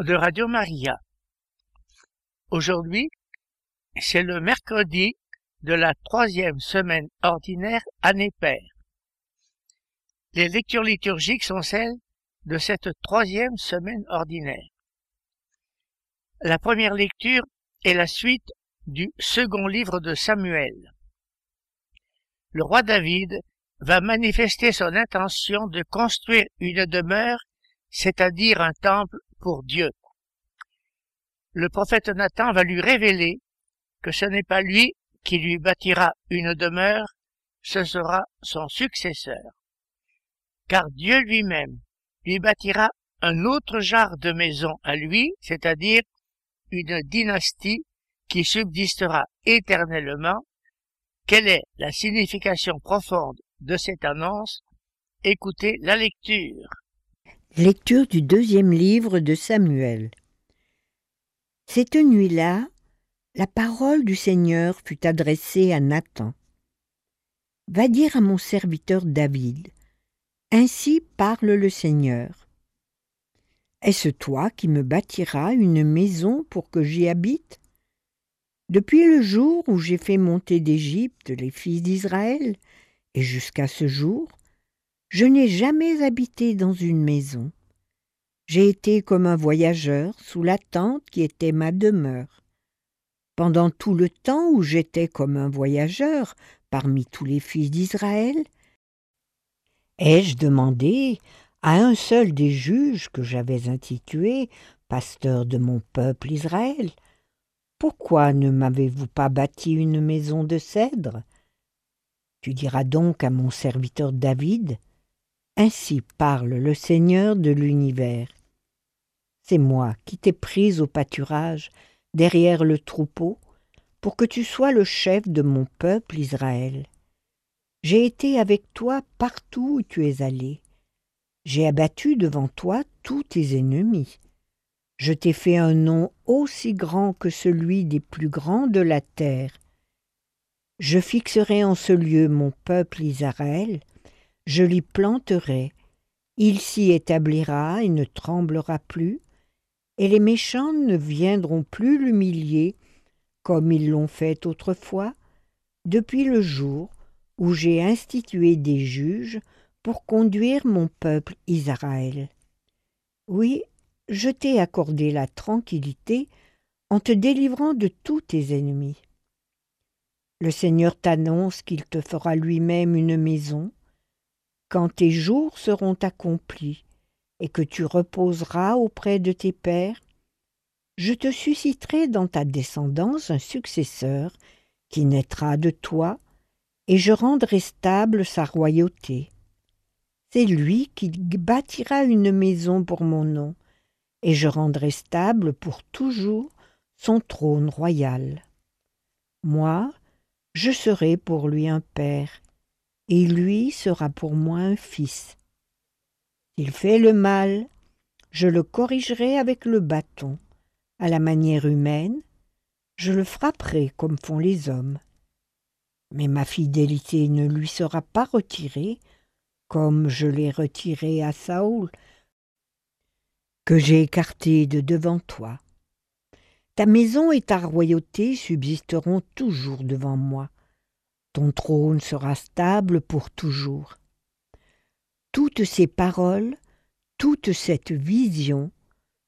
de 0.00 0.14
Radio 0.14 0.48
Maria. 0.48 0.98
Aujourd'hui, 2.50 3.08
c'est 4.00 4.24
le 4.24 4.40
mercredi 4.40 5.14
de 5.62 5.72
la 5.72 5.94
troisième 6.04 6.58
semaine 6.58 7.06
ordinaire 7.22 7.82
année 8.02 8.32
paire. 8.40 8.74
Les 10.32 10.48
lectures 10.48 10.82
liturgiques 10.82 11.44
sont 11.44 11.62
celles 11.62 11.94
de 12.44 12.58
cette 12.58 12.88
troisième 13.02 13.56
semaine 13.56 14.02
ordinaire. 14.08 14.66
La 16.40 16.58
première 16.58 16.94
lecture 16.94 17.44
est 17.84 17.94
la 17.94 18.08
suite 18.08 18.50
du 18.88 19.12
second 19.20 19.68
livre 19.68 20.00
de 20.00 20.16
Samuel. 20.16 20.92
Le 22.50 22.64
roi 22.64 22.82
David 22.82 23.38
va 23.78 24.00
manifester 24.00 24.72
son 24.72 24.92
intention 24.96 25.68
de 25.68 25.84
construire 25.88 26.46
une 26.58 26.84
demeure, 26.84 27.38
c'est-à-dire 27.90 28.60
un 28.60 28.72
temple 28.82 29.18
Dieu. 29.64 29.90
Le 31.52 31.68
prophète 31.68 32.08
Nathan 32.08 32.52
va 32.52 32.64
lui 32.64 32.80
révéler 32.80 33.38
que 34.02 34.10
ce 34.10 34.24
n'est 34.24 34.42
pas 34.42 34.62
lui 34.62 34.94
qui 35.22 35.38
lui 35.38 35.58
bâtira 35.58 36.12
une 36.30 36.54
demeure, 36.54 37.06
ce 37.62 37.84
sera 37.84 38.24
son 38.42 38.68
successeur. 38.68 39.42
Car 40.68 40.90
Dieu 40.90 41.20
lui-même 41.20 41.78
lui 42.24 42.38
bâtira 42.38 42.88
un 43.20 43.44
autre 43.44 43.80
genre 43.80 44.16
de 44.18 44.32
maison 44.32 44.74
à 44.82 44.96
lui, 44.96 45.32
c'est-à-dire 45.40 46.02
une 46.70 47.00
dynastie 47.04 47.84
qui 48.28 48.44
subsistera 48.44 49.24
éternellement. 49.44 50.44
Quelle 51.26 51.48
est 51.48 51.62
la 51.78 51.92
signification 51.92 52.78
profonde 52.80 53.38
de 53.60 53.76
cette 53.76 54.04
annonce, 54.04 54.60
écoutez 55.22 55.78
la 55.80 55.96
lecture. 55.96 56.68
Lecture 57.56 58.08
du 58.08 58.20
deuxième 58.20 58.72
livre 58.72 59.20
de 59.20 59.36
Samuel. 59.36 60.10
Cette 61.66 61.94
nuit-là, 61.94 62.66
la 63.36 63.46
parole 63.46 64.04
du 64.04 64.16
Seigneur 64.16 64.80
fut 64.84 65.06
adressée 65.06 65.72
à 65.72 65.78
Nathan. 65.78 66.34
Va 67.68 67.86
dire 67.86 68.16
à 68.16 68.20
mon 68.20 68.38
serviteur 68.38 69.04
David, 69.04 69.68
Ainsi 70.50 71.00
parle 71.16 71.52
le 71.52 71.70
Seigneur. 71.70 72.48
Est-ce 73.82 74.08
toi 74.08 74.50
qui 74.50 74.66
me 74.66 74.82
bâtiras 74.82 75.52
une 75.52 75.84
maison 75.84 76.44
pour 76.50 76.70
que 76.70 76.82
j'y 76.82 77.06
habite? 77.06 77.60
Depuis 78.68 79.06
le 79.06 79.22
jour 79.22 79.62
où 79.68 79.78
j'ai 79.78 79.98
fait 79.98 80.18
monter 80.18 80.58
d'Égypte 80.58 81.30
les 81.30 81.52
fils 81.52 81.82
d'Israël, 81.82 82.56
et 83.14 83.22
jusqu'à 83.22 83.68
ce 83.68 83.86
jour, 83.86 84.26
je 85.14 85.26
n'ai 85.26 85.46
jamais 85.46 86.02
habité 86.02 86.56
dans 86.56 86.72
une 86.72 87.00
maison. 87.00 87.52
J'ai 88.48 88.68
été 88.68 89.00
comme 89.00 89.26
un 89.26 89.36
voyageur 89.36 90.12
sous 90.18 90.42
la 90.42 90.58
tente 90.58 91.08
qui 91.08 91.22
était 91.22 91.52
ma 91.52 91.70
demeure. 91.70 92.42
Pendant 93.36 93.70
tout 93.70 93.94
le 93.94 94.10
temps 94.10 94.50
où 94.50 94.62
j'étais 94.62 95.06
comme 95.06 95.36
un 95.36 95.48
voyageur 95.48 96.34
parmi 96.68 97.06
tous 97.06 97.24
les 97.24 97.38
fils 97.38 97.70
d'Israël, 97.70 98.34
ai-je 100.00 100.36
demandé 100.36 101.20
à 101.62 101.76
un 101.76 101.94
seul 101.94 102.34
des 102.34 102.50
juges 102.50 103.08
que 103.08 103.22
j'avais 103.22 103.68
intitué 103.68 104.50
pasteur 104.88 105.46
de 105.46 105.58
mon 105.58 105.80
peuple 105.92 106.32
Israël, 106.32 106.90
pourquoi 107.78 108.32
ne 108.32 108.50
m'avez-vous 108.50 109.06
pas 109.06 109.28
bâti 109.28 109.74
une 109.74 110.00
maison 110.00 110.42
de 110.42 110.58
cèdre 110.58 111.22
tu 112.44 112.52
diras 112.52 112.84
donc 112.84 113.24
à 113.24 113.30
mon 113.30 113.48
serviteur 113.48 114.12
David, 114.12 114.76
Ainsi 115.56 116.00
parle 116.18 116.54
le 116.54 116.74
Seigneur 116.74 117.36
de 117.36 117.50
l'univers. 117.50 118.26
C'est 119.42 119.58
moi 119.58 119.94
qui 120.04 120.18
t'ai 120.18 120.32
pris 120.32 120.80
au 120.80 120.88
pâturage, 120.88 121.70
derrière 122.12 122.64
le 122.64 122.76
troupeau, 122.76 123.38
pour 124.00 124.16
que 124.16 124.24
tu 124.24 124.42
sois 124.42 124.72
le 124.72 124.82
chef 124.82 125.28
de 125.28 125.42
mon 125.42 125.66
peuple 125.78 126.18
Israël. 126.18 126.86
J'ai 127.84 128.04
été 128.04 128.40
avec 128.40 128.64
toi 128.74 129.02
partout 129.16 129.76
où 129.76 129.82
tu 129.82 130.08
es 130.08 130.22
allé. 130.22 130.60
J'ai 131.44 131.68
abattu 131.68 132.16
devant 132.16 132.48
toi 132.48 132.82
tous 133.04 133.22
tes 133.22 133.56
ennemis. 133.56 134.18
Je 134.96 135.12
t'ai 135.12 135.32
fait 135.32 135.56
un 135.56 135.74
nom 135.74 136.10
aussi 136.26 136.74
grand 136.74 137.12
que 137.12 137.30
celui 137.30 137.84
des 137.84 138.00
plus 138.00 138.28
grands 138.28 138.66
de 138.66 138.80
la 138.80 139.00
terre. 139.00 139.52
Je 140.80 140.98
fixerai 140.98 141.62
en 141.62 141.76
ce 141.76 141.92
lieu 141.92 142.28
mon 142.28 142.52
peuple 142.64 143.02
Israël, 143.02 143.80
je 144.46 144.62
l'y 144.62 144.82
planterai, 144.82 145.72
il 146.36 146.60
s'y 146.60 146.92
établira 146.92 147.82
et 147.82 147.88
ne 147.88 148.04
tremblera 148.04 148.78
plus, 148.78 149.20
et 149.98 150.08
les 150.08 150.20
méchants 150.20 150.72
ne 150.72 150.96
viendront 150.96 151.62
plus 151.62 152.04
l'humilier 152.04 152.76
comme 153.44 153.70
ils 153.70 153.90
l'ont 153.90 154.08
fait 154.08 154.46
autrefois, 154.46 155.14
depuis 155.84 156.24
le 156.24 156.40
jour 156.40 156.90
où 157.38 157.52
j'ai 157.52 157.82
institué 157.82 158.56
des 158.56 158.80
juges 158.80 159.40
pour 159.82 160.06
conduire 160.06 160.66
mon 160.66 160.88
peuple 160.88 161.34
Israël. 161.46 162.30
Oui, 163.28 163.62
je 164.08 164.30
t'ai 164.30 164.58
accordé 164.58 165.10
la 165.10 165.26
tranquillité 165.26 166.28
en 166.90 167.00
te 167.00 167.12
délivrant 167.12 167.74
de 167.74 167.88
tous 167.88 168.22
tes 168.22 168.56
ennemis. 168.56 168.96
Le 170.40 170.50
Seigneur 170.50 170.96
t'annonce 170.98 171.62
qu'il 171.62 171.84
te 171.84 172.00
fera 172.00 172.34
lui-même 172.34 172.96
une 172.96 173.16
maison, 173.16 173.70
quand 174.74 174.92
tes 174.92 175.12
jours 175.12 175.56
seront 175.56 175.96
accomplis 176.02 176.84
et 177.38 177.48
que 177.48 177.62
tu 177.62 177.84
reposeras 177.84 178.74
auprès 178.74 179.20
de 179.20 179.30
tes 179.30 179.52
pères, 179.52 180.00
je 180.98 181.14
te 181.14 181.30
susciterai 181.30 182.08
dans 182.08 182.26
ta 182.26 182.44
descendance 182.44 183.30
un 183.30 183.38
successeur 183.38 184.32
qui 184.88 185.04
naîtra 185.04 185.56
de 185.56 185.70
toi, 185.70 186.18
et 186.88 186.98
je 186.98 187.12
rendrai 187.12 187.60
stable 187.60 188.24
sa 188.24 188.44
royauté. 188.44 189.30
C'est 190.32 190.44
lui 190.44 190.90
qui 190.96 191.08
bâtira 191.08 192.02
une 192.02 192.32
maison 192.32 192.82
pour 192.82 193.04
mon 193.04 193.22
nom, 193.22 193.54
et 194.22 194.34
je 194.34 194.48
rendrai 194.48 194.90
stable 194.90 195.52
pour 195.52 195.84
toujours 195.84 196.50
son 196.96 197.20
trône 197.20 197.68
royal. 197.68 198.42
Moi, 199.44 199.92
je 200.52 200.72
serai 200.72 201.16
pour 201.16 201.48
lui 201.48 201.68
un 201.68 201.80
père, 201.80 202.42
et 203.08 203.26
lui 203.26 203.70
sera 203.70 204.08
pour 204.08 204.34
moi 204.34 204.58
un 204.58 204.76
fils. 204.76 205.36
S'il 206.56 206.70
fait 206.70 206.98
le 206.98 207.12
mal, 207.12 207.66
je 208.30 208.48
le 208.48 208.62
corrigerai 208.62 209.38
avec 209.38 209.64
le 209.64 209.80
bâton, 209.80 210.38
à 210.98 211.08
la 211.08 211.18
manière 211.18 211.66
humaine, 211.66 212.20
je 212.96 213.12
le 213.12 213.24
frapperai 213.24 213.92
comme 213.96 214.16
font 214.18 214.38
les 214.38 214.68
hommes. 214.68 214.98
Mais 216.12 216.28
ma 216.28 216.44
fidélité 216.44 217.28
ne 217.28 217.48
lui 217.48 217.68
sera 217.68 218.02
pas 218.02 218.24
retirée, 218.24 219.00
comme 219.68 220.08
je 220.08 220.26
l'ai 220.26 220.50
retirée 220.50 221.22
à 221.22 221.32
Saoul, 221.32 221.90
que 223.64 223.78
j'ai 223.78 224.02
écarté 224.02 224.66
de 224.66 224.80
devant 224.80 225.18
toi. 225.18 225.58
Ta 226.76 226.86
maison 226.86 227.32
et 227.32 227.40
ta 227.40 227.58
royauté 227.58 228.36
subsisteront 228.36 229.22
toujours 229.34 229.84
devant 229.84 230.16
moi. 230.16 230.50
Ton 231.34 231.50
trône 231.50 231.98
sera 231.98 232.36
stable 232.36 233.00
pour 233.00 233.28
toujours. 233.28 233.98
Toutes 235.32 235.64
ces 235.64 235.88
paroles, 235.88 236.56
toute 237.18 237.52
cette 237.52 237.90
vision, 237.90 238.70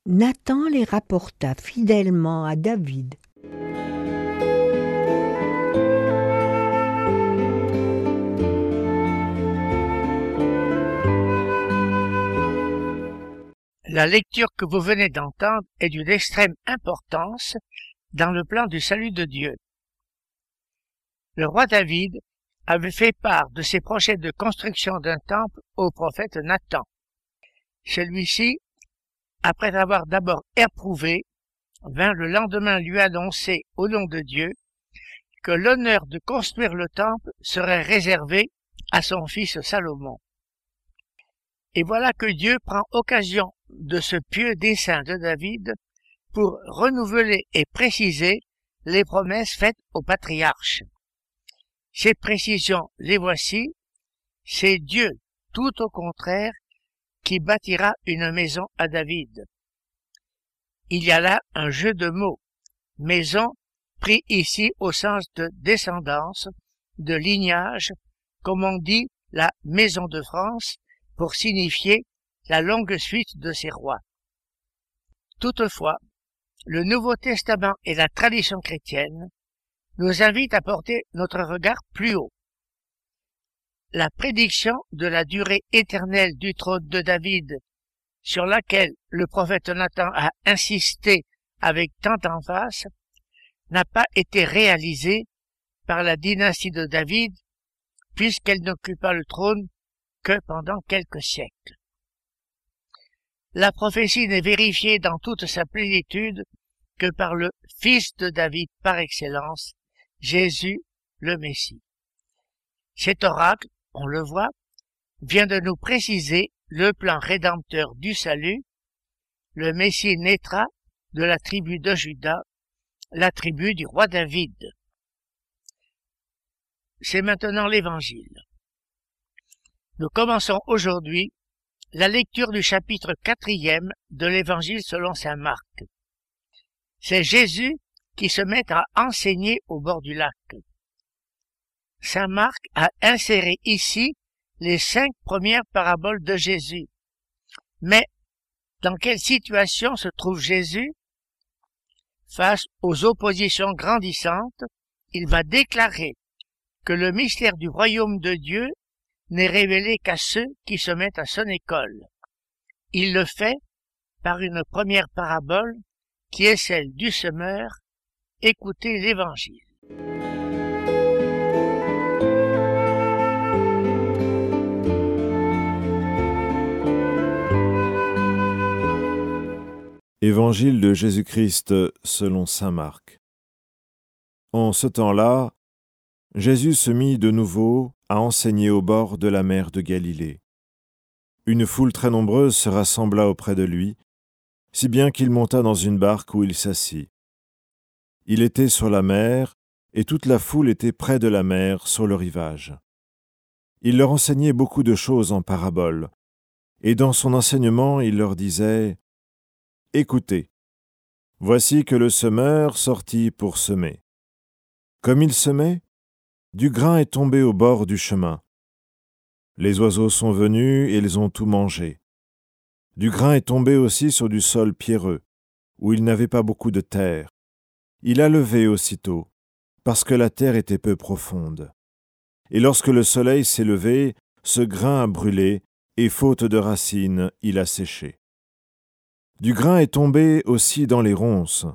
Nathan 0.07 0.69
les 0.69 0.85
rapporta 0.85 1.57
fidèlement 1.57 2.45
à 2.45 2.55
David. 2.55 3.17
La 13.89 14.07
lecture 14.07 14.49
que 14.57 14.65
vous 14.65 14.81
venez 14.81 15.09
d'entendre 15.09 15.67
est 15.81 15.89
d'une 15.89 16.09
extrême 16.09 16.55
importance 16.67 17.57
dans 18.13 18.31
le 18.31 18.45
plan 18.45 18.69
du 18.69 18.81
salut 18.81 19.11
de 19.11 19.25
Dieu. 19.25 19.57
Le 21.39 21.47
roi 21.47 21.67
David 21.67 22.19
avait 22.67 22.91
fait 22.91 23.13
part 23.13 23.51
de 23.51 23.61
ses 23.61 23.83
projets 23.83 24.17
de 24.17 24.31
construction 24.31 25.01
d'un 25.01 25.19
temple 25.19 25.61
au 25.77 25.91
prophète 25.91 26.37
Nathan. 26.37 26.83
Celui-ci, 27.85 28.59
après 29.43 29.77
avoir 29.77 30.07
d'abord 30.07 30.45
éprouvé 30.57 31.27
vint 31.83 32.15
le 32.15 32.29
lendemain 32.29 32.81
lui 32.81 32.99
annoncer 32.99 33.65
au 33.77 33.87
nom 33.87 34.07
de 34.07 34.21
Dieu 34.21 34.51
que 35.43 35.51
l'honneur 35.51 36.07
de 36.07 36.19
construire 36.25 36.73
le 36.73 36.89
temple 36.89 37.31
serait 37.43 37.83
réservé 37.83 38.51
à 38.91 39.03
son 39.03 39.27
fils 39.27 39.61
Salomon. 39.61 40.17
Et 41.75 41.83
voilà 41.83 42.15
que 42.15 42.33
Dieu 42.33 42.57
prend 42.65 42.85
occasion 42.93 43.53
de 43.69 44.01
ce 44.01 44.17
pieux 44.31 44.55
dessein 44.55 45.03
de 45.03 45.19
David 45.19 45.75
pour 46.33 46.59
renouveler 46.67 47.45
et 47.53 47.67
préciser 47.75 48.41
les 48.87 49.05
promesses 49.05 49.55
faites 49.55 49.77
au 49.93 50.01
patriarche. 50.01 50.83
Ces 51.99 52.13
précisions, 52.13 52.91
les 52.99 53.17
voici. 53.17 53.75
C'est 54.45 54.79
Dieu, 54.79 55.13
tout 55.55 55.73
au 55.81 55.89
contraire, 55.89 56.53
qui 57.25 57.41
bâtira 57.41 57.95
une 58.05 58.33
maison 58.33 58.67
à 58.77 58.87
David. 58.87 59.47
Il 60.91 61.03
y 61.03 61.11
a 61.11 61.21
là 61.21 61.41
un 61.55 61.71
jeu 61.71 61.95
de 61.95 62.11
mots. 62.11 62.39
Maison 62.99 63.47
pris 63.99 64.23
ici 64.29 64.73
au 64.79 64.93
sens 64.93 65.25
de 65.37 65.49
descendance, 65.55 66.49
de 66.99 67.15
lignage, 67.15 67.93
comme 68.43 68.63
on 68.63 68.77
dit 68.77 69.09
la 69.31 69.51
maison 69.65 70.07
de 70.07 70.21
France, 70.21 70.77
pour 71.17 71.35
signifier 71.35 72.05
la 72.51 72.61
longue 72.61 72.99
suite 72.99 73.39
de 73.39 73.53
ces 73.53 73.71
rois. 73.71 74.01
Toutefois, 75.41 75.97
le 76.67 76.85
Nouveau 76.85 77.17
Testament 77.17 77.75
et 77.85 77.95
la 77.95 78.11
tradition 78.11 78.61
chrétienne 78.61 79.31
nous 79.99 80.23
invitent 80.23 80.55
à 80.55 80.61
porter 80.61 81.05
notre 81.15 81.41
regard 81.43 81.81
plus 81.95 82.15
haut. 82.15 82.31
La 83.93 84.11
prédiction 84.11 84.75
de 84.93 85.07
la 85.07 85.25
durée 85.25 85.63
éternelle 85.73 86.37
du 86.37 86.55
trône 86.55 86.87
de 86.87 87.01
David, 87.01 87.59
sur 88.23 88.45
laquelle 88.45 88.93
le 89.09 89.27
prophète 89.27 89.69
Nathan 89.69 90.11
a 90.15 90.31
insisté 90.45 91.25
avec 91.61 91.93
tant 92.03 92.17
d'emphase, 92.17 92.85
n'a 93.71 93.85
pas 93.85 94.05
été 94.15 94.45
réalisée 94.45 95.25
par 95.87 96.03
la 96.03 96.17
dynastie 96.17 96.71
de 96.71 96.87
David, 96.87 97.33
puisqu'elle 98.15 98.63
n'occupa 98.63 99.13
le 99.13 99.25
trône 99.25 99.69
que 100.23 100.39
pendant 100.47 100.81
quelques 100.89 101.23
siècles. 101.23 101.75
La 103.55 103.73
prophétie 103.73 104.29
n'est 104.29 104.43
vérifiée 104.43 104.99
dans 104.99 105.19
toute 105.19 105.47
sa 105.47 105.65
plénitude 105.65 106.43
que 106.99 107.11
par 107.11 107.35
le 107.35 107.51
Fils 107.79 108.15
de 108.17 108.29
David 108.31 108.69
par 108.83 108.99
excellence, 108.99 109.73
Jésus 110.21 110.81
le 111.19 111.37
Messie. 111.39 111.83
Cet 112.95 113.25
oracle, 113.25 113.69
on 113.93 114.07
le 114.07 114.23
voit, 114.23 114.51
vient 115.23 115.47
de 115.47 115.61
nous 115.61 115.77
préciser 115.77 116.53
le 116.69 116.93
plan 116.93 117.19
rédempteur 117.19 117.95
du 117.97 118.15
salut. 118.15 118.65
Le 119.55 119.73
Messie 119.73 120.17
naîtra 120.17 120.67
de 121.13 121.23
la 121.23 121.39
tribu 121.39 121.79
de 121.79 121.95
Judas 121.95 122.43
la 123.13 123.31
tribu 123.31 123.75
du 123.75 123.87
roi 123.87 124.09
David. 124.09 124.57
C'est 127.01 127.23
maintenant 127.23 127.67
l'évangile. 127.67 128.43
Nous 129.99 130.09
commençons 130.09 130.61
aujourd'hui 130.67 131.33
la 131.93 132.09
lecture 132.09 132.51
du 132.51 132.63
chapitre 132.63 133.15
quatrième 133.23 133.91
de 134.11 134.27
l'évangile 134.27 134.83
selon 134.83 135.15
saint 135.15 135.37
Marc. 135.37 135.85
C'est 136.99 137.25
Jésus 137.25 137.77
qui 138.17 138.29
se 138.29 138.43
met 138.43 138.71
à 138.73 138.85
enseigner 138.97 139.61
au 139.69 139.81
bord 139.81 140.01
du 140.03 140.15
lac. 140.15 140.35
Saint 142.01 142.29
Marc 142.29 142.59
a 142.75 142.89
inséré 143.03 143.57
ici 143.65 144.15
les 144.59 144.79
cinq 144.79 145.11
premières 145.25 145.67
paraboles 145.73 146.23
de 146.23 146.37
Jésus. 146.37 146.87
Mais 147.81 148.05
dans 148.83 148.97
quelle 148.97 149.19
situation 149.19 149.97
se 149.97 150.09
trouve 150.17 150.41
Jésus? 150.41 150.93
Face 152.29 152.65
aux 152.83 153.05
oppositions 153.05 153.73
grandissantes, 153.73 154.65
il 155.13 155.27
va 155.29 155.43
déclarer 155.43 156.15
que 156.85 156.93
le 156.93 157.13
mystère 157.13 157.57
du 157.57 157.69
royaume 157.69 158.19
de 158.19 158.35
Dieu 158.35 158.69
n'est 159.31 159.47
révélé 159.47 159.99
qu'à 159.99 160.17
ceux 160.17 160.47
qui 160.65 160.79
se 160.79 160.91
mettent 160.91 161.19
à 161.19 161.27
son 161.27 161.47
école. 161.47 162.01
Il 162.93 163.13
le 163.13 163.25
fait 163.25 163.57
par 164.23 164.41
une 164.41 164.63
première 164.71 165.09
parabole 165.11 165.75
qui 166.31 166.47
est 166.47 166.57
celle 166.57 166.93
du 166.93 167.11
semeur. 167.11 167.71
Écoutez 168.49 169.01
l'Évangile. 169.01 169.59
Évangile 180.21 180.81
de 180.81 180.95
Jésus-Christ 180.95 181.75
selon 182.05 182.47
Saint 182.47 182.71
Marc. 182.71 183.19
En 184.53 184.73
ce 184.73 184.87
temps-là, 184.87 185.53
Jésus 186.37 186.75
se 186.75 186.93
mit 186.93 187.19
de 187.19 187.33
nouveau 187.33 187.95
à 188.09 188.21
enseigner 188.21 188.71
au 188.71 188.81
bord 188.81 189.19
de 189.19 189.27
la 189.27 189.43
mer 189.43 189.73
de 189.73 189.81
Galilée. 189.81 190.39
Une 191.47 191.67
foule 191.67 191.93
très 191.93 192.11
nombreuse 192.11 192.55
se 192.55 192.69
rassembla 192.69 193.29
auprès 193.29 193.57
de 193.57 193.65
lui, 193.65 193.97
si 194.71 194.89
bien 194.89 195.11
qu'il 195.11 195.31
monta 195.31 195.63
dans 195.63 195.75
une 195.75 195.99
barque 195.99 196.33
où 196.35 196.45
il 196.45 196.55
s'assit. 196.55 197.11
Il 198.29 198.43
était 198.43 198.69
sur 198.69 198.91
la 198.91 199.03
mer, 199.03 199.55
et 199.93 200.05
toute 200.05 200.27
la 200.27 200.41
foule 200.41 200.69
était 200.69 200.91
près 200.91 201.21
de 201.21 201.29
la 201.29 201.45
mer 201.45 201.87
sur 201.87 202.09
le 202.09 202.17
rivage. 202.17 202.77
Il 203.83 203.99
leur 203.99 204.11
enseignait 204.11 204.53
beaucoup 204.53 204.83
de 204.83 204.97
choses 204.97 205.31
en 205.31 205.43
paraboles, 205.43 206.11
et 206.81 206.97
dans 206.97 207.13
son 207.13 207.35
enseignement 207.35 208.01
il 208.01 208.17
leur 208.17 208.35
disait 208.35 208.99
Écoutez, 209.93 210.51
voici 211.39 211.85
que 211.85 211.95
le 211.95 212.11
semeur 212.11 212.77
sortit 212.79 213.31
pour 213.31 213.59
semer. 213.59 214.03
Comme 215.03 215.23
il 215.23 215.33
semait, 215.33 215.83
du 216.53 216.71
grain 216.71 216.99
est 216.99 217.13
tombé 217.13 217.43
au 217.43 217.53
bord 217.53 217.87
du 217.87 217.97
chemin. 217.97 218.43
Les 219.57 219.79
oiseaux 219.79 220.11
sont 220.11 220.33
venus 220.33 220.91
et 220.91 220.99
ils 220.99 221.17
ont 221.17 221.31
tout 221.31 221.47
mangé. 221.47 222.01
Du 222.97 223.11
grain 223.11 223.35
est 223.35 223.47
tombé 223.47 223.77
aussi 223.77 224.11
sur 224.11 224.29
du 224.29 224.41
sol 224.41 224.75
pierreux, 224.75 225.23
où 225.79 225.93
il 225.93 226.03
n'avait 226.03 226.27
pas 226.27 226.43
beaucoup 226.43 226.73
de 226.73 226.81
terre. 226.81 227.36
Il 228.03 228.21
a 228.21 228.29
levé 228.29 228.67
aussitôt, 228.67 229.29
parce 229.85 230.05
que 230.05 230.15
la 230.15 230.31
terre 230.31 230.57
était 230.57 230.79
peu 230.79 230.97
profonde. 230.97 231.73
Et 232.51 232.61
lorsque 232.61 232.89
le 232.89 233.03
soleil 233.03 233.45
s'est 233.45 233.65
levé, 233.65 234.15
ce 234.43 234.61
grain 234.61 235.03
a 235.03 235.07
brûlé, 235.07 235.63
et 235.97 236.09
faute 236.09 236.45
de 236.45 236.59
racines, 236.59 237.31
il 237.43 237.59
a 237.59 237.67
séché. 237.67 238.21
Du 239.41 239.55
grain 239.55 239.79
est 239.79 239.95
tombé 239.95 240.43
aussi 240.45 240.87
dans 240.87 241.03
les 241.03 241.15
ronces. 241.15 241.67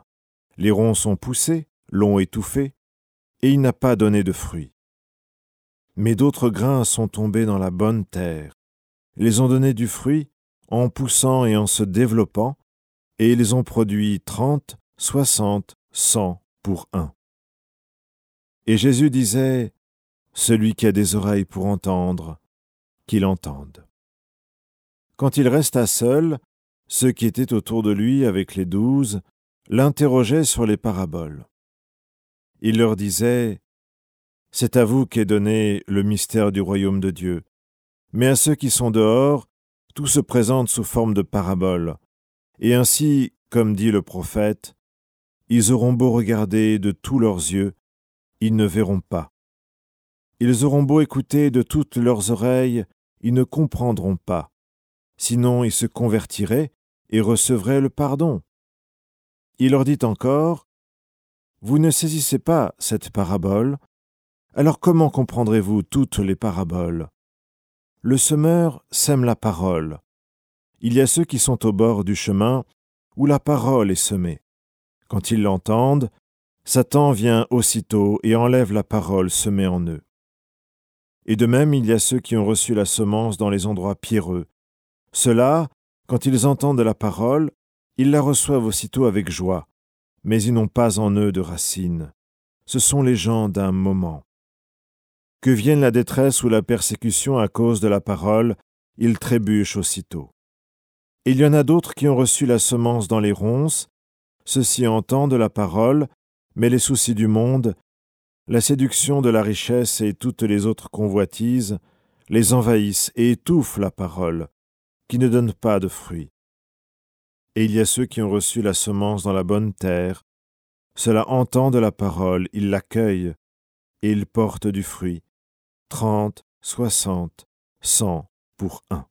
Les 0.57 0.71
ronces 0.71 1.05
ont 1.05 1.15
poussé, 1.15 1.67
l'ont 1.89 2.19
étouffé, 2.19 2.73
et 3.41 3.51
il 3.51 3.61
n'a 3.61 3.73
pas 3.73 3.95
donné 3.95 4.23
de 4.23 4.31
fruits. 4.31 4.73
Mais 5.95 6.15
d'autres 6.15 6.49
grains 6.49 6.85
sont 6.85 7.07
tombés 7.07 7.45
dans 7.45 7.57
la 7.57 7.71
bonne 7.71 8.05
terre. 8.05 8.53
Ils 9.17 9.41
ont 9.41 9.47
donné 9.47 9.73
du 9.73 9.87
fruit 9.87 10.29
en 10.69 10.89
poussant 10.89 11.45
et 11.45 11.57
en 11.57 11.67
se 11.67 11.83
développant, 11.83 12.57
et 13.19 13.31
ils 13.31 13.53
ont 13.53 13.63
produit 13.63 14.21
trente, 14.21 14.77
soixante, 14.97 15.75
cent 15.91 16.41
pour 16.63 16.87
un. 16.93 17.13
Et 18.65 18.77
Jésus 18.77 19.09
disait, 19.09 19.73
Celui 20.33 20.75
qui 20.75 20.87
a 20.87 20.91
des 20.91 21.15
oreilles 21.15 21.45
pour 21.45 21.65
entendre, 21.65 22.39
qu'il 23.07 23.25
entende. 23.25 23.85
Quand 25.17 25.37
il 25.37 25.47
resta 25.47 25.87
seul, 25.87 26.39
ceux 26.87 27.11
qui 27.11 27.25
étaient 27.25 27.53
autour 27.53 27.83
de 27.83 27.91
lui 27.91 28.25
avec 28.25 28.55
les 28.55 28.65
douze 28.65 29.21
l'interrogeaient 29.69 30.43
sur 30.43 30.65
les 30.65 30.77
paraboles. 30.77 31.45
Il 32.61 32.77
leur 32.77 32.95
disait 32.95 33.61
C'est 34.51 34.77
à 34.77 34.85
vous 34.85 35.05
qu'est 35.05 35.25
donné 35.25 35.83
le 35.87 36.03
mystère 36.03 36.51
du 36.51 36.61
royaume 36.61 36.99
de 36.99 37.11
Dieu, 37.11 37.43
mais 38.13 38.27
à 38.27 38.35
ceux 38.35 38.55
qui 38.55 38.69
sont 38.69 38.91
dehors, 38.91 39.47
tout 39.95 40.07
se 40.07 40.19
présente 40.19 40.69
sous 40.69 40.83
forme 40.83 41.13
de 41.13 41.21
paraboles, 41.21 41.95
et 42.59 42.75
ainsi, 42.75 43.33
comme 43.49 43.75
dit 43.75 43.91
le 43.91 44.01
prophète, 44.01 44.75
ils 45.53 45.73
auront 45.73 45.91
beau 45.91 46.11
regarder 46.11 46.79
de 46.79 46.93
tous 46.93 47.19
leurs 47.19 47.35
yeux, 47.35 47.73
ils 48.39 48.55
ne 48.55 48.65
verront 48.65 49.01
pas. 49.01 49.33
Ils 50.39 50.63
auront 50.63 50.83
beau 50.83 51.01
écouter 51.01 51.51
de 51.51 51.61
toutes 51.61 51.97
leurs 51.97 52.31
oreilles, 52.31 52.85
ils 53.19 53.33
ne 53.33 53.43
comprendront 53.43 54.15
pas. 54.15 54.49
Sinon 55.17 55.65
ils 55.65 55.73
se 55.73 55.85
convertiraient 55.85 56.71
et 57.09 57.19
recevraient 57.19 57.81
le 57.81 57.89
pardon. 57.89 58.41
Il 59.59 59.71
leur 59.71 59.83
dit 59.83 59.97
encore, 60.03 60.69
Vous 61.61 61.79
ne 61.79 61.91
saisissez 61.91 62.39
pas 62.39 62.73
cette 62.79 63.09
parabole, 63.09 63.77
alors 64.53 64.79
comment 64.79 65.09
comprendrez-vous 65.09 65.83
toutes 65.83 66.19
les 66.19 66.37
paraboles? 66.37 67.09
Le 67.99 68.15
semeur 68.15 68.85
sème 68.89 69.25
la 69.25 69.35
parole. 69.35 69.99
Il 70.79 70.93
y 70.93 71.01
a 71.01 71.07
ceux 71.07 71.25
qui 71.25 71.39
sont 71.39 71.65
au 71.65 71.73
bord 71.73 72.05
du 72.05 72.15
chemin 72.15 72.63
où 73.17 73.25
la 73.25 73.41
parole 73.41 73.91
est 73.91 73.95
semée. 73.95 74.41
Quand 75.11 75.29
ils 75.29 75.41
l'entendent, 75.41 76.09
Satan 76.63 77.11
vient 77.11 77.45
aussitôt 77.49 78.17
et 78.23 78.33
enlève 78.33 78.71
la 78.71 78.85
parole 78.85 79.29
semée 79.29 79.67
en 79.67 79.85
eux. 79.85 79.99
Et 81.25 81.35
de 81.35 81.45
même, 81.45 81.73
il 81.73 81.85
y 81.85 81.91
a 81.91 81.99
ceux 81.99 82.21
qui 82.21 82.37
ont 82.37 82.45
reçu 82.45 82.73
la 82.73 82.85
semence 82.85 83.35
dans 83.35 83.49
les 83.49 83.65
endroits 83.65 83.99
pierreux. 83.99 84.45
Ceux-là, 85.11 85.67
quand 86.07 86.25
ils 86.25 86.47
entendent 86.47 86.79
la 86.79 86.93
parole, 86.93 87.51
ils 87.97 88.09
la 88.09 88.21
reçoivent 88.21 88.63
aussitôt 88.63 89.03
avec 89.03 89.29
joie, 89.29 89.67
mais 90.23 90.41
ils 90.41 90.53
n'ont 90.53 90.69
pas 90.69 90.97
en 90.97 91.11
eux 91.17 91.33
de 91.33 91.41
racines. 91.41 92.13
Ce 92.65 92.79
sont 92.79 93.03
les 93.03 93.17
gens 93.17 93.49
d'un 93.49 93.73
moment. 93.73 94.23
Que 95.41 95.51
vienne 95.51 95.81
la 95.81 95.91
détresse 95.91 96.41
ou 96.41 96.47
la 96.47 96.61
persécution 96.61 97.37
à 97.37 97.49
cause 97.49 97.81
de 97.81 97.89
la 97.89 97.99
parole, 97.99 98.55
ils 98.97 99.19
trébuchent 99.19 99.75
aussitôt. 99.75 100.31
Il 101.25 101.35
y 101.35 101.45
en 101.45 101.51
a 101.51 101.63
d'autres 101.63 101.95
qui 101.95 102.07
ont 102.07 102.15
reçu 102.15 102.45
la 102.45 102.59
semence 102.59 103.09
dans 103.09 103.19
les 103.19 103.33
ronces, 103.33 103.90
ceux-ci 104.45 104.87
entendent 104.87 105.33
la 105.33 105.49
parole, 105.49 106.07
mais 106.55 106.69
les 106.69 106.79
soucis 106.79 107.15
du 107.15 107.27
monde, 107.27 107.75
la 108.47 108.61
séduction 108.61 109.21
de 109.21 109.29
la 109.29 109.43
richesse 109.43 110.01
et 110.01 110.13
toutes 110.13 110.41
les 110.41 110.65
autres 110.65 110.89
convoitises 110.89 111.79
les 112.29 112.53
envahissent 112.53 113.11
et 113.15 113.31
étouffent 113.31 113.77
la 113.77 113.91
parole, 113.91 114.47
qui 115.07 115.19
ne 115.19 115.27
donne 115.27 115.53
pas 115.53 115.79
de 115.79 115.87
fruits. 115.87 116.29
Et 117.55 117.65
il 117.65 117.71
y 117.71 117.79
a 117.79 117.85
ceux 117.85 118.05
qui 118.05 118.21
ont 118.21 118.29
reçu 118.29 118.61
la 118.61 118.73
semence 118.73 119.23
dans 119.23 119.33
la 119.33 119.43
bonne 119.43 119.73
terre. 119.73 120.23
Cela 120.95 121.27
entendent 121.29 121.75
la 121.75 121.91
parole, 121.91 122.47
ils 122.53 122.69
l'accueillent, 122.69 123.33
et 124.01 124.11
ils 124.11 124.25
portent 124.25 124.67
du 124.67 124.83
fruit, 124.83 125.21
trente, 125.89 126.43
soixante, 126.61 127.45
cent 127.81 128.29
pour 128.57 128.83
un. 128.89 129.05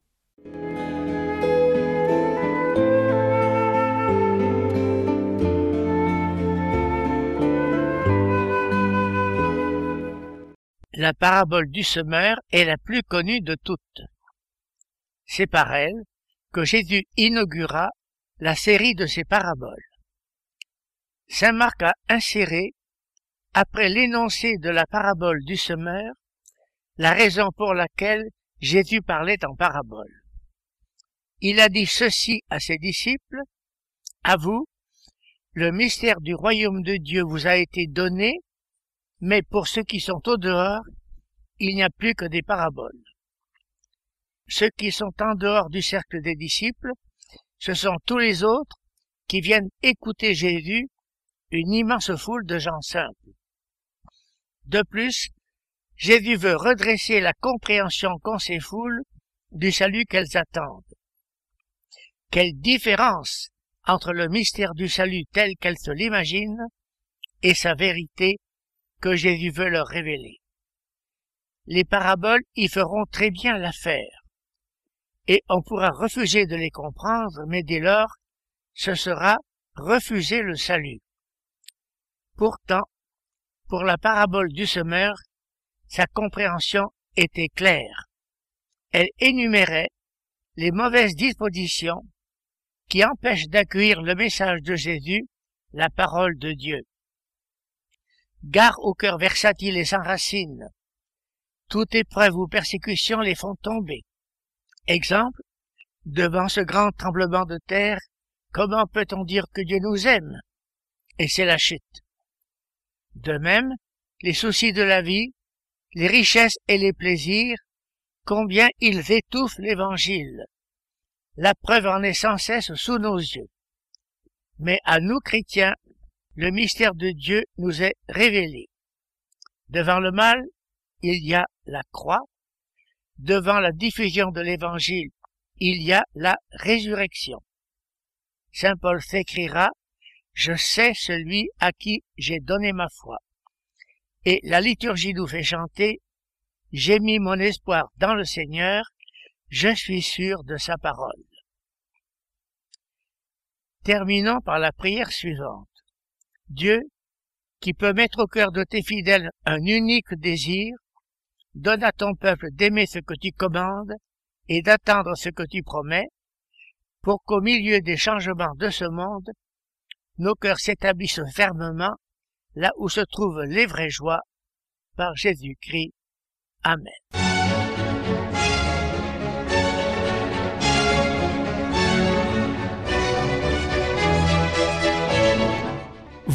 La 11.01 11.15
parabole 11.15 11.71
du 11.71 11.83
semeur 11.83 12.37
est 12.53 12.67
la 12.67 12.77
plus 12.77 13.03
connue 13.03 13.41
de 13.41 13.55
toutes. 13.65 14.03
C'est 15.25 15.47
par 15.47 15.73
elle 15.75 16.05
que 16.53 16.67
Jésus 16.67 17.07
inaugura 17.17 17.89
la 18.39 18.55
série 18.55 18.95
de 18.95 19.07
ses 19.07 19.25
paraboles. 19.25 19.89
Saint 21.27 21.53
Marc 21.53 21.83
a 21.85 21.95
inséré, 22.11 22.75
après 23.55 23.89
l'énoncé 23.89 24.59
de 24.59 24.69
la 24.69 24.85
parabole 24.85 25.43
du 25.47 25.57
semeur, 25.57 26.13
la 26.99 27.15
raison 27.15 27.49
pour 27.57 27.73
laquelle 27.73 28.29
Jésus 28.61 29.01
parlait 29.01 29.43
en 29.47 29.55
parabole. 29.55 30.21
Il 31.41 31.61
a 31.61 31.71
dit 31.71 31.87
ceci 31.87 32.43
à 32.51 32.61
ses 32.61 32.77
disciples, 32.77 33.41
à 34.23 34.37
vous, 34.37 34.67
le 35.55 35.73
mystère 35.73 36.21
du 36.21 36.35
royaume 36.35 36.83
de 36.83 36.97
Dieu 36.97 37.23
vous 37.23 37.47
a 37.47 37.57
été 37.57 37.87
donné, 37.87 38.41
mais 39.21 39.43
pour 39.43 39.69
ceux 39.69 39.83
qui 39.83 40.01
sont 40.01 40.23
au 40.27 40.37
dehors, 40.37 40.83
il 41.59 41.75
n'y 41.75 41.83
a 41.83 41.91
plus 41.91 42.15
que 42.15 42.25
des 42.25 42.43
paraboles. 42.43 43.03
Ceux 44.49 44.71
qui 44.71 44.91
sont 44.91 45.13
en 45.21 45.35
dehors 45.35 45.71
du 45.71 45.83
cercle 45.83 46.23
des 46.23 46.35
disciples, 46.35 46.93
ce 47.59 47.75
sont 47.75 47.97
tous 48.07 48.19
les 48.19 48.43
autres 48.43 48.77
qui 49.29 49.41
viennent 49.41 49.69
écouter 49.83 50.35
Jésus, 50.35 50.89
une 51.51 51.73
immense 51.73 52.15
foule 52.17 52.47
de 52.47 52.59
gens 52.59 52.81
simples. 52.81 53.31
De 54.65 54.83
plus, 54.83 55.29
Jésus 55.97 56.37
veut 56.37 56.57
redresser 56.57 57.21
la 57.21 57.35
compréhension 57.35 58.19
qu'ont 58.23 58.39
ces 58.39 58.59
foules 58.59 59.03
du 59.53 59.71
salut 59.71 60.07
qu'elles 60.07 60.37
attendent. 60.37 60.83
Quelle 62.31 62.55
différence 62.55 63.51
entre 63.87 64.13
le 64.13 64.29
mystère 64.29 64.75
du 64.75 64.89
salut 64.89 65.25
tel 65.33 65.57
qu'elles 65.61 65.79
se 65.79 65.91
l'imaginent 65.91 66.67
et 67.43 67.55
sa 67.55 67.75
vérité 67.75 68.39
que 69.01 69.17
Jésus 69.17 69.51
veut 69.51 69.69
leur 69.69 69.87
révéler. 69.87 70.41
Les 71.67 71.85
paraboles 71.85 72.43
y 72.57 72.69
feront 72.69 73.05
très 73.11 73.31
bien 73.31 73.59
l'affaire, 73.59 74.25
et 75.27 75.43
on 75.49 75.63
pourra 75.63 75.91
refuser 75.91 76.47
de 76.47 76.57
les 76.57 76.71
comprendre, 76.71 77.45
mais 77.47 77.63
dès 77.63 77.81
lors, 77.81 78.17
ce 78.75 78.95
sera 78.95 79.37
refuser 79.77 80.43
le 80.43 80.57
salut. 80.57 81.01
Pourtant, 82.37 82.83
pour 83.69 83.85
la 83.85 83.99
parabole 83.99 84.53
du 84.53 84.67
semeur, 84.67 85.15
sa 85.87 86.07
compréhension 86.07 86.91
était 87.17 87.49
claire. 87.49 88.07
Elle 88.93 89.09
énumérait 89.19 89.91
les 90.57 90.73
mauvaises 90.73 91.15
dispositions 91.15 92.03
qui 92.89 93.05
empêchent 93.05 93.49
d'accueillir 93.49 94.03
le 94.03 94.15
message 94.15 94.63
de 94.63 94.75
Jésus, 94.75 95.27
la 95.73 95.91
parole 95.91 96.37
de 96.39 96.53
Dieu. 96.53 96.83
Gare 98.45 98.79
au 98.81 98.95
cœur 98.95 99.19
versatile 99.19 99.77
et 99.77 99.85
sans 99.85 100.03
racine. 100.03 100.69
Toute 101.69 101.95
épreuve 101.95 102.37
ou 102.37 102.49
persécution 102.49 103.21
les 103.21 103.35
font 103.35 103.55
tomber. 103.57 104.05
Exemple, 104.87 105.43
devant 106.07 106.49
ce 106.49 106.61
grand 106.61 106.91
tremblement 106.93 107.45
de 107.45 107.59
terre, 107.67 108.01
comment 108.53 108.87
peut-on 108.87 109.25
dire 109.25 109.47
que 109.53 109.61
Dieu 109.61 109.79
nous 109.81 110.07
aime? 110.07 110.41
Et 111.19 111.29
c'est 111.29 111.45
la 111.45 111.59
chute. 111.59 112.03
De 113.15 113.37
même, 113.39 113.75
les 114.23 114.35
soucis 114.35 114.73
de 114.73 114.83
la 114.83 115.03
vie, 115.03 115.35
les 115.95 116.07
richesses 116.07 116.57
et 116.67 116.79
les 116.79 116.93
plaisirs, 116.93 117.59
combien 118.25 118.69
ils 118.81 119.13
étouffent 119.13 119.59
l'évangile. 119.59 120.45
La 121.37 121.55
preuve 121.55 121.87
en 121.87 122.03
est 122.03 122.15
sans 122.15 122.39
cesse 122.39 122.73
sous 122.75 122.99
nos 122.99 123.19
yeux. 123.19 123.49
Mais 124.59 124.79
à 124.85 125.01
nous 125.01 125.21
chrétiens, 125.21 125.75
le 126.41 126.51
mystère 126.51 126.95
de 126.95 127.11
Dieu 127.11 127.45
nous 127.59 127.83
est 127.83 127.97
révélé. 128.09 128.71
Devant 129.69 130.01
le 130.01 130.11
mal, 130.11 130.43
il 131.03 131.23
y 131.23 131.35
a 131.35 131.47
la 131.67 131.83
croix. 131.93 132.23
Devant 133.19 133.61
la 133.61 133.73
diffusion 133.73 134.31
de 134.31 134.41
l'évangile, 134.41 135.11
il 135.59 135.83
y 135.83 135.93
a 135.93 136.03
la 136.15 136.39
résurrection. 136.53 137.41
Saint 138.53 138.79
Paul 138.79 139.03
s'écrira, 139.03 139.69
Je 140.33 140.55
sais 140.55 140.95
celui 140.95 141.51
à 141.59 141.73
qui 141.73 142.05
j'ai 142.17 142.41
donné 142.41 142.73
ma 142.73 142.89
foi. 142.89 143.19
Et 144.25 144.41
la 144.43 144.63
liturgie 144.63 145.13
nous 145.13 145.27
fait 145.27 145.43
chanter, 145.43 146.01
J'ai 146.73 147.01
mis 147.01 147.19
mon 147.19 147.39
espoir 147.39 147.91
dans 147.99 148.15
le 148.15 148.25
Seigneur, 148.25 148.87
je 149.49 149.75
suis 149.75 150.01
sûr 150.01 150.43
de 150.45 150.57
sa 150.57 150.79
parole. 150.79 151.23
Terminons 153.85 154.41
par 154.41 154.59
la 154.59 154.73
prière 154.73 155.13
suivante. 155.13 155.70
Dieu, 156.51 156.83
qui 157.61 157.75
peut 157.75 157.93
mettre 157.93 158.25
au 158.25 158.27
cœur 158.27 158.53
de 158.53 158.65
tes 158.65 158.83
fidèles 158.83 159.31
un 159.47 159.61
unique 159.63 160.15
désir, 160.15 160.75
donne 161.55 161.85
à 161.85 161.93
ton 161.93 162.15
peuple 162.15 162.49
d'aimer 162.53 162.87
ce 162.87 162.99
que 162.99 163.15
tu 163.15 163.31
commandes 163.33 163.95
et 164.49 164.63
d'attendre 164.63 165.17
ce 165.17 165.29
que 165.29 165.45
tu 165.49 165.63
promets, 165.63 166.09
pour 167.03 167.23
qu'au 167.25 167.41
milieu 167.41 167.81
des 167.81 167.97
changements 167.97 168.55
de 168.57 168.69
ce 168.69 168.85
monde, 168.85 169.31
nos 170.19 170.35
cœurs 170.35 170.59
s'établissent 170.59 171.23
fermement 171.35 171.95
là 172.55 172.73
où 172.79 172.89
se 172.89 173.01
trouvent 173.01 173.45
les 173.45 173.67
vraies 173.67 173.91
joies, 173.91 174.21
par 174.97 175.15
Jésus-Christ. 175.17 175.95
Amen. 176.63 177.30